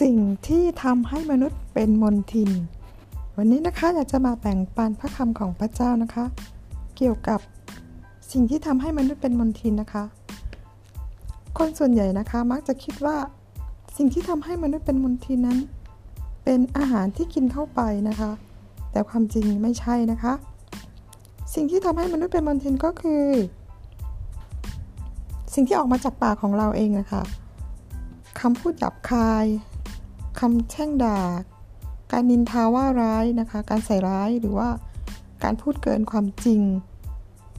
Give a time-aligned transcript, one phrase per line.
[0.00, 2.50] สิ่งที่ทำให้มนุษย์เป็นมนทิน
[3.36, 6.24] วันนี้นะคะอยากจะมาแบ่งปันพระคำของพระเจ้านะคะ
[6.96, 7.40] เกี่ยวกับ
[8.32, 10.04] สิ่งที่ทำให้มนุษย์เป็นมนทินนะคะ
[11.58, 13.16] คนส่วนใหญ่นะคะมักจะคิดว่า
[13.96, 15.58] สิ่งที่ทำให้มนุษย์เป็นมนทินนั้น
[16.44, 18.30] เป็นอาหารที่กินเข้าไปนะคะ
[18.92, 20.32] แต่ความจริงไม่ใช่นะคะ
[21.54, 23.24] สิ่งที่ทำให้มนุษย์เป็นมนทินก็คือ
[25.54, 27.22] สิ่งที่ออกมาจากปากของเราเองนะคะ
[28.40, 29.46] คำพูดหยาบคาย
[30.40, 31.18] คำแช่งด่า
[32.12, 34.68] การนินทาว่าร้ายนะคะ การใส่ร้ายหรือว่า
[35.44, 36.60] การพูดเกินความจริง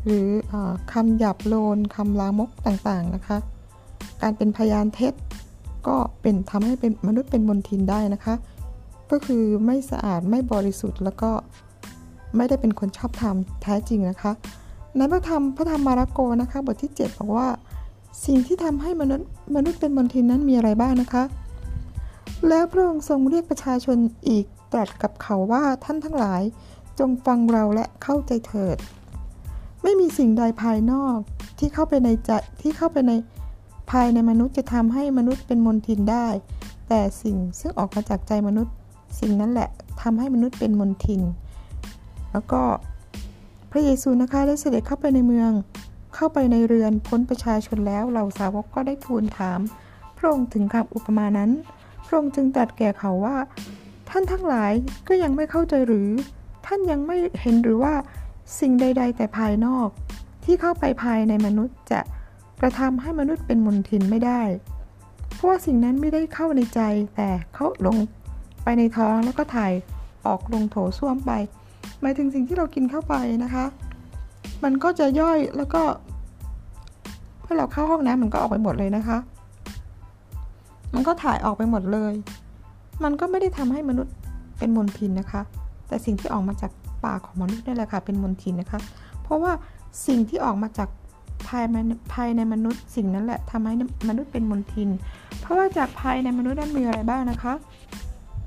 [0.05, 0.54] หรืออ
[0.94, 3.38] คำหยาบโลนคำลามกต่างๆนะคะ
[4.22, 5.14] การเป็นพยานเท็จ
[5.88, 8.36] ก็เป็นทำให้เป็นมนุษย์เป็นมนทินได้นะคะ
[9.12, 11.32] ก็คือไม่สะอาดไม่บริสุทธิ์แล้วก็
[12.36, 14.32] ไม่ได้เป็นคนชอบธรรมแท้จริงนะคะ
[14.98, 17.48] ในพระธรรมพระธรรมมาระโกนะคะ บทที่ 7 บอกว่า
[18.26, 21.24] สิ่งที่ทำให้มนุษย์มนุษย์เป็นมนทินนั้นมีอะไรบ้างนะคะ
[22.48, 26.41] แล้วพระองค์ทรงเรียกประชาชนอีกตรัสกับเขาว่าท่านทั้งหลาย
[26.99, 28.77] จงฟังเราและเข้าใจเถิด
[29.84, 31.18] ไม่มีสิ่งใดภายนอก
[31.59, 32.31] ที่เข้าไปในใจ
[32.62, 33.12] ที่เข้าไปใน
[33.91, 36.27] ภายในมนุษย์จะทำให้มนุษย์เป็นมนทินได้
[36.87, 38.74] แต่สิ่งซึ่งออกมาจากใจมนุษย์
[39.20, 39.70] สิ่งนั้นแหละ
[40.01, 41.21] ทำให้มนุษย์เป็นมนทิน
[42.31, 42.62] แล้วก็
[43.71, 45.51] พระเยซูนะคะได้เสด็จเข้าไปในเมือง
[46.15, 49.59] เข้าไปในเรือนพ้นประชาชนแล้วเหล่าสาวกก็ได้ทูลถาม
[50.18, 51.51] พระองค์ถึงคำอุปมานั้น
[52.10, 53.38] ระองค์จึงตรัสแก่เขาว่า
[54.10, 54.71] ท่านทั้งหลาย
[55.07, 56.10] ก็ยังไม่เข้าใจหรือ
[56.65, 57.93] ท่านยังไม่เห็นหรือว่า
[58.60, 59.88] สิ่งใด ๆ แต่ภายนอก
[60.46, 61.99] ที่เข้าไปภายในมนุษย์จะ
[62.62, 64.41] กระทำให้มนุษย์เป็นมนทินไม่ได้
[65.34, 66.81] เพราะว่าสิ่งนั้นไม่ได้เข้าในใจ
[67.16, 67.97] แต่เขาลง
[68.63, 69.74] ไปในท้องแล้วก็ถ่าย
[70.25, 71.31] ออกลงโถส้วมไป
[72.02, 73.66] หมายถึงสิ่งที่เรากินเข้าไปนะคะ
[74.63, 75.81] มันก็จะย่อยแล้วก็
[77.41, 79.18] เมื่อเราเข้าห้องน้ำมันก็ออกไปหมดเลยนะคะ
[80.94, 82.13] มันก็ถ่ายออกไปหมดเลย
[83.03, 84.14] มันก็ไม่ได้ทำให้มนุษย์
[84.59, 85.41] เป็นมลทินนะคะ
[85.88, 86.72] แต่สิ่งที่ออกมาจาก
[87.06, 88.80] ปากของมนุษย์นี่แหละค่ะ เป็นมลทินนะคะ
[89.24, 89.52] เพราะว่า
[90.08, 90.90] สิ่งที่ออกมาจาก
[91.47, 91.66] ภาย
[92.14, 93.74] ภายในมนุษย์สิ่งนั้นแหละทำให้
[94.09, 94.90] มนุษย์เป็นมลทิน
[95.41, 97.53] เพราะว่าจากภายในมนุษย์นั้นมีอะไรบ้างนะคะ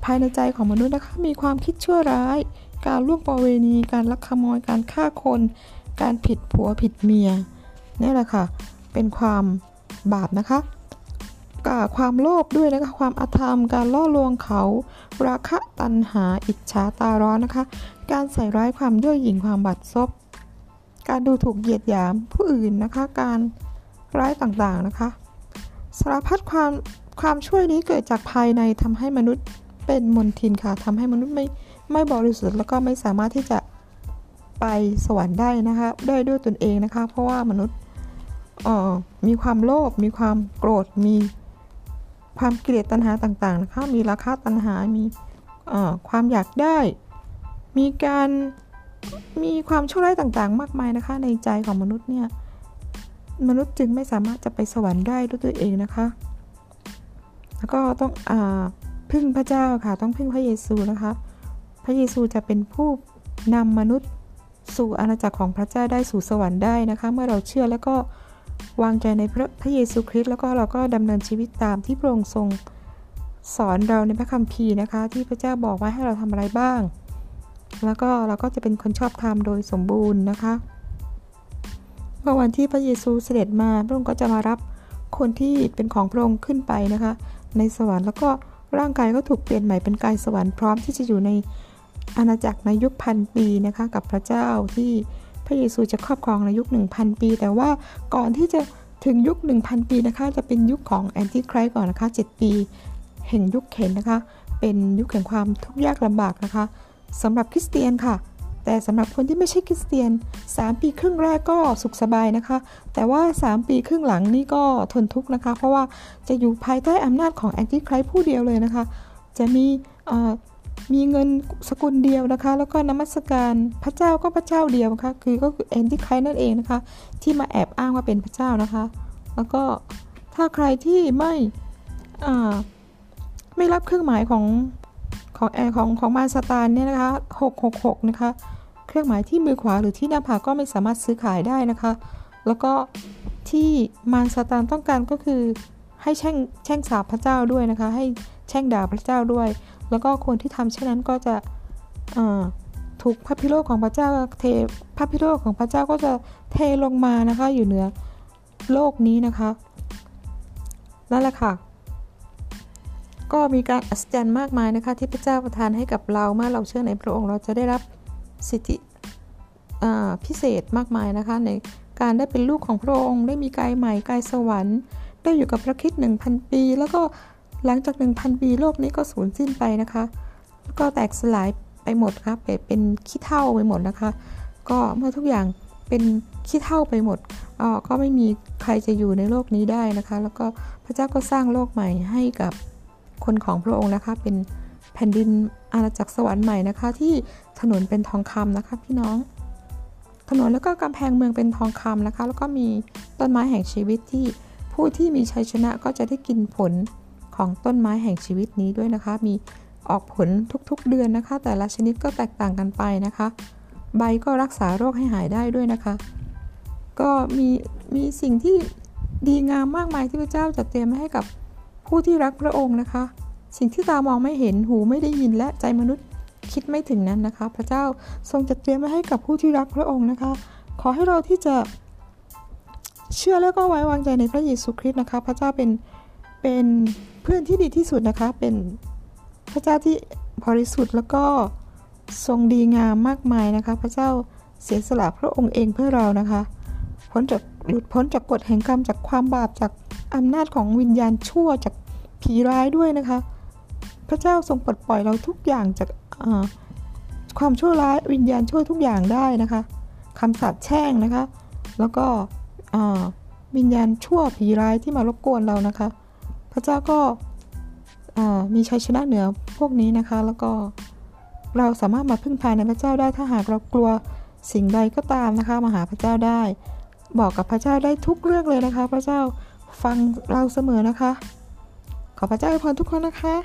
[0.05, 2.39] ภายในใจของมนุษย์นะคะมีความคิดชั่วร้าย
[2.87, 5.41] การล่วงประเวณี การลักขโมย การฆ่าคน
[6.01, 7.29] การผิดผัวผิดเมีย
[8.01, 8.43] นี่แหละค่ะ
[8.93, 9.43] เป็นความ
[10.13, 10.59] บาปนะคะ
[11.97, 14.61] ความโลภด้วยนะคะ ความอธรรม การล่อลวงเขา
[15.27, 17.63] ราคะตัณหา อิจฉาตาร้อนนะคะ
[18.11, 20.09] การใส่ร้ายความย่อหยิ่งความบัดซบ
[21.09, 23.39] การดูถูกเหยียดหยามผู้อื่นนะคะ การ
[24.19, 25.09] ร้ายต่างๆนะคะ
[25.99, 26.71] สารพัดความ
[27.21, 29.45] ความช่วยนี้เกิดจากภายในทำให้มนุษย์
[29.87, 31.45] เป็นมนทินค่ะทำให้มนุษย์ไม่
[31.91, 33.57] ไม่บริสุทธิ์แล้วก็ไม่สามารถที่จะ
[34.59, 34.65] ไป
[35.05, 37.77] สวรรค์ได้นะคะได้ด้วยตนเองนะคะ เพราะว่ามนุษย์
[39.27, 41.15] มีความโลภมีความโกรธมี
[42.39, 45.03] ความเกลียดตัณหาต่างๆนะคะมีราคาตัณหา มี
[46.09, 46.77] ความอยากได้
[47.77, 48.29] มีการ
[49.43, 52.27] มีความชั่วร้ายต่างๆ มากมายนะคะในใจของมนุษย์เนี่ย
[53.47, 56.05] มนุษย์จึงไม่สามารถจะไปสวรรค์ได้ด้วยตัวเองนะคะ
[57.57, 58.31] แล้วก็ต้องอ
[59.11, 61.11] พึ่งพระเจ้าค่ะต้องพึ่งพระเยซูนะคะ
[61.85, 62.89] พระเยซูจะเป็นผู้
[63.55, 64.09] นำมนุษย์
[64.77, 67.95] สู่อาณาจักรของพระเจ้าได้สู่สวรรค์ได้นะคะ เมื่อเราเชื่อแล้วก็
[68.83, 72.47] วางใจในพระพระเยซูคริสต์แล้วก็เราก็ดำเนินชีวิตตามที่พระองค์ทรง
[73.55, 76.79] สอนเราในพระคัมภีร์นะคะ ที่พระเจ้าบอกไว่าให้เราทำอะไรบ้าง
[77.85, 80.53] แล้วก็เราก็จะเป็นคนชอบธรรมโดยสมบูรณ์นะคะ
[82.21, 84.59] เมื่อวันที่พระเยซูเสด็จมาพระองค์ก็จะมารับ
[85.17, 87.11] คนที่เป็นของพระองค์ขึ้นไปนะคะ
[87.57, 88.29] ในสวรรค์แล้วก็
[88.79, 91.31] ร่างกายก็ถูกเปลี่ยนใหม่เป็นกายสวรรค์พร้อมที่จะอยู่ใน
[92.17, 94.91] อาณาจักรในยุคพันปีนะคะ กับพระเจ้าที่
[95.45, 97.69] พระเยซูจะครอบครองในยุค 1,000 ปี แต่ว่า
[98.15, 98.61] ก่อนที่จะ
[99.05, 102.51] ถึงยุค 1,000 ปีนะคะ จะเป็นยุคของแอนติไครส์ก่อนนะคะ 7 ปี
[103.29, 104.17] แห่งยุคเข็นนะคะ
[104.59, 106.63] เป็นยุคแห่งความทุกข์ยากลำบากนะคะ
[107.21, 108.15] สำหรับคริสเตียนค่ะ
[108.65, 110.11] แต่สำหรับคนที่ไม่ใช่คริสเตียน
[110.49, 112.57] 3 ปีครึ่งแรกก็สุขสบายนะคะ
[112.93, 114.63] แต่ว่า 3 ปีครึ่งหลังนี่ก็
[114.93, 115.83] ทนทุกข์นะคะ เพราะว่า
[116.27, 118.83] จะอยู่ภายใต้อำนาจของแอนติไครส์ผู้เดียวเลยนะคะ
[119.37, 119.65] จะมี
[120.93, 121.27] มีเงิน
[121.69, 123.53] สกุลเดียวนะคะ แล้วก็นมัสการ
[123.83, 126.79] พระเจ้าก็พระเจ้าเดียวนะคะคือก็คือแอนติไครนั่นเองนะคะ
[127.21, 128.83] ที่มาแอบอ้างว่าเป็นพระเจ้านะคะ
[129.35, 129.63] แล้วก็
[130.35, 131.33] ถ้าใครที่ไม่
[133.57, 134.45] ไม่รับเครื่องหมายของ
[135.37, 137.11] ของแอของของมารสตานเนี่ยนะคะ
[137.59, 138.29] 666นะคะ
[138.87, 141.91] เครื่องหมายที่มือขวาหรือที่หน้าผากก็ไม่สามารถซื้อขายได้นะคะ
[142.47, 142.71] แล้วก็
[143.49, 143.69] ที่
[144.13, 145.41] มารสตานต้องการก็คือ
[146.03, 146.35] ให้แช่ง
[146.65, 148.05] แช่งสาบพระเจ้าด้วยนะคะ ให้
[148.49, 149.49] แช่งด่าพระเจ้าด้วย
[149.89, 151.35] แล้วก็คนที่ทำเช่นนั้นก็จะ
[153.01, 154.07] ถูกพระพิโรธของพระเจ้า
[154.39, 154.45] เท
[154.97, 156.11] พระพิโรธของพระเจ้าก็จะ
[156.53, 157.85] เทลงมานะคะอยู่เหนือ
[158.73, 159.49] โลกนี้นะคะ
[161.11, 161.51] นั่นแหละค่ะ
[163.33, 167.81] ก็มีการอัศจรรย์มากมายนะคะ ที่พระเจ้าประทานให้กับเราเมื่อเราเชื่อในพระองค์เราจะได้รับ
[168.49, 168.75] สิทธิ
[170.25, 171.49] พิเศษมากมายนะคะ ใน
[172.01, 174.79] การได้เป็นลูกของพระองค์ ได้มีกายใหม่กายสวรรค์
[175.23, 175.91] ได้อยู่กับพระคิด
[176.21, 177.01] 1,000 ปี แล้วก็
[177.65, 180.03] หลังจาก 1,000 ปีโลกนี้ก็สูญสิ้นไปนะคะ
[180.63, 181.49] แล้วก็แตกสลาย
[181.83, 182.37] ไปหมดครับ
[182.67, 184.09] เป็นขี้เท่าไปหมดนะคะ
[184.69, 185.45] ก็เมื่อทุกอย่าง
[185.89, 186.03] เป็น
[186.47, 187.17] ขี้เท่าไปหมด
[187.61, 188.27] ออก็ไม่มี
[188.63, 190.45] ใครจะอยู่ในโลกนี้ได้นะคะ แล้วก็
[190.85, 192.53] พระเจ้าก็สร้างโลกใหม่ให้กับ
[193.25, 194.35] คนของพระองค์นะคะ เป็น
[194.93, 195.29] แผ่นดิน
[195.73, 197.13] อาณาจักรสวรรค์ใหม่นะคะ ที่
[197.59, 199.17] ถนนเป็นทองคำนะคะ พี่น้อง
[200.29, 202.67] ถนนแล้วก็กำแพงเมืองเป็นทองคำนะคะ แล้วก็มี
[203.19, 204.25] ต้นไม้แห่งชีวิตที่
[204.73, 206.71] ผู้ที่มีชัยชนะก็จะได้กินผล
[207.35, 209.33] ของต้นไม้แห่งชีวิตนี้ด้วยนะคะ มี
[209.89, 210.29] ออกผล
[210.69, 213.27] ทุกๆเดือนนะคะ แต่ละชนิดก็แตกต่างกันไปนะคะ
[213.97, 215.93] ใบก็รักษาโรคให้หายได้ด้วยนะคะ
[216.99, 217.49] ก็มี
[217.95, 218.55] มีสิ่งที่
[219.27, 221.25] ดีงามมากมายที่พระเจ้าจัดเตรียมให้กับ
[221.87, 223.03] ผู้ที่รักพระองค์นะคะ
[223.57, 226.05] สิ่งที่ตามองไม่เห็นหูไม่ได้ยินและใจมนุษย์
[226.51, 227.83] คิดไม่ถึงนั้นนะคะ พระเจ้า
[228.31, 230.31] ทรงจัดเตรียมไว้ให้กับผู้ที่รักพระองค์นะคะ
[230.81, 231.55] ขอให้เราที่จะ
[233.17, 235.69] เชื่อและก็ไว้วางใจในพระเยซูคริสต์นะคะ พระเจ้าเป็น
[236.43, 236.65] เป็น
[237.23, 238.55] เพื่อนที่ดีที่สุดนะคะ เป็น
[239.51, 239.95] พระเจ้าที่
[240.45, 241.23] บริสุทธิ์แล้วก็
[242.27, 244.09] ทรงดีงามมากมายนะคะ พระเจ้า
[244.63, 246.41] เสียสละพระองค์เองเพื่อเรานะคะ
[247.11, 249.71] พ้นจากหลุดพ้นจากกฎแห่งกรรมจากความบาปจาก
[250.15, 251.73] อำนาจของวิญญาณชั่วจาก
[252.21, 253.17] ผีร้ายด้วยนะคะ
[254.09, 255.89] พระเจ้าทรงปลดปล่อยเราทุกอย่างจาก
[257.39, 259.61] ความชั่วร้ายวิญญาณชั่วทุกอย่างได้นะคะ
[260.19, 261.23] คำสาปแช่งนะคะ
[261.79, 262.05] แล้วก็
[263.57, 265.87] วิญญาณชั่วผีร้ายที่มารบกวนเรานะคะ
[266.53, 266.99] พระเจ้าก็
[268.55, 269.25] มีชัยชนะเหนือ
[269.57, 270.51] พวกนี้นะคะ แล้วก็
[271.57, 273.89] เราสามารถมาพึ่งพาในพระเจ้าได้ถ้าหากเรากลัว
[274.51, 276.41] สิ่งใดก็ตามนะคะมาหาพระเจ้าได้
[277.19, 279.19] บอกกับพระเจ้าได้ทุกเรื่องเลยนะคะ พระเจ้า
[279.83, 279.97] ฟัง
[280.31, 281.11] เราเสมอนะคะ
[282.17, 283.35] ขอพระเจ้าอวยพรทุกคนนะคะ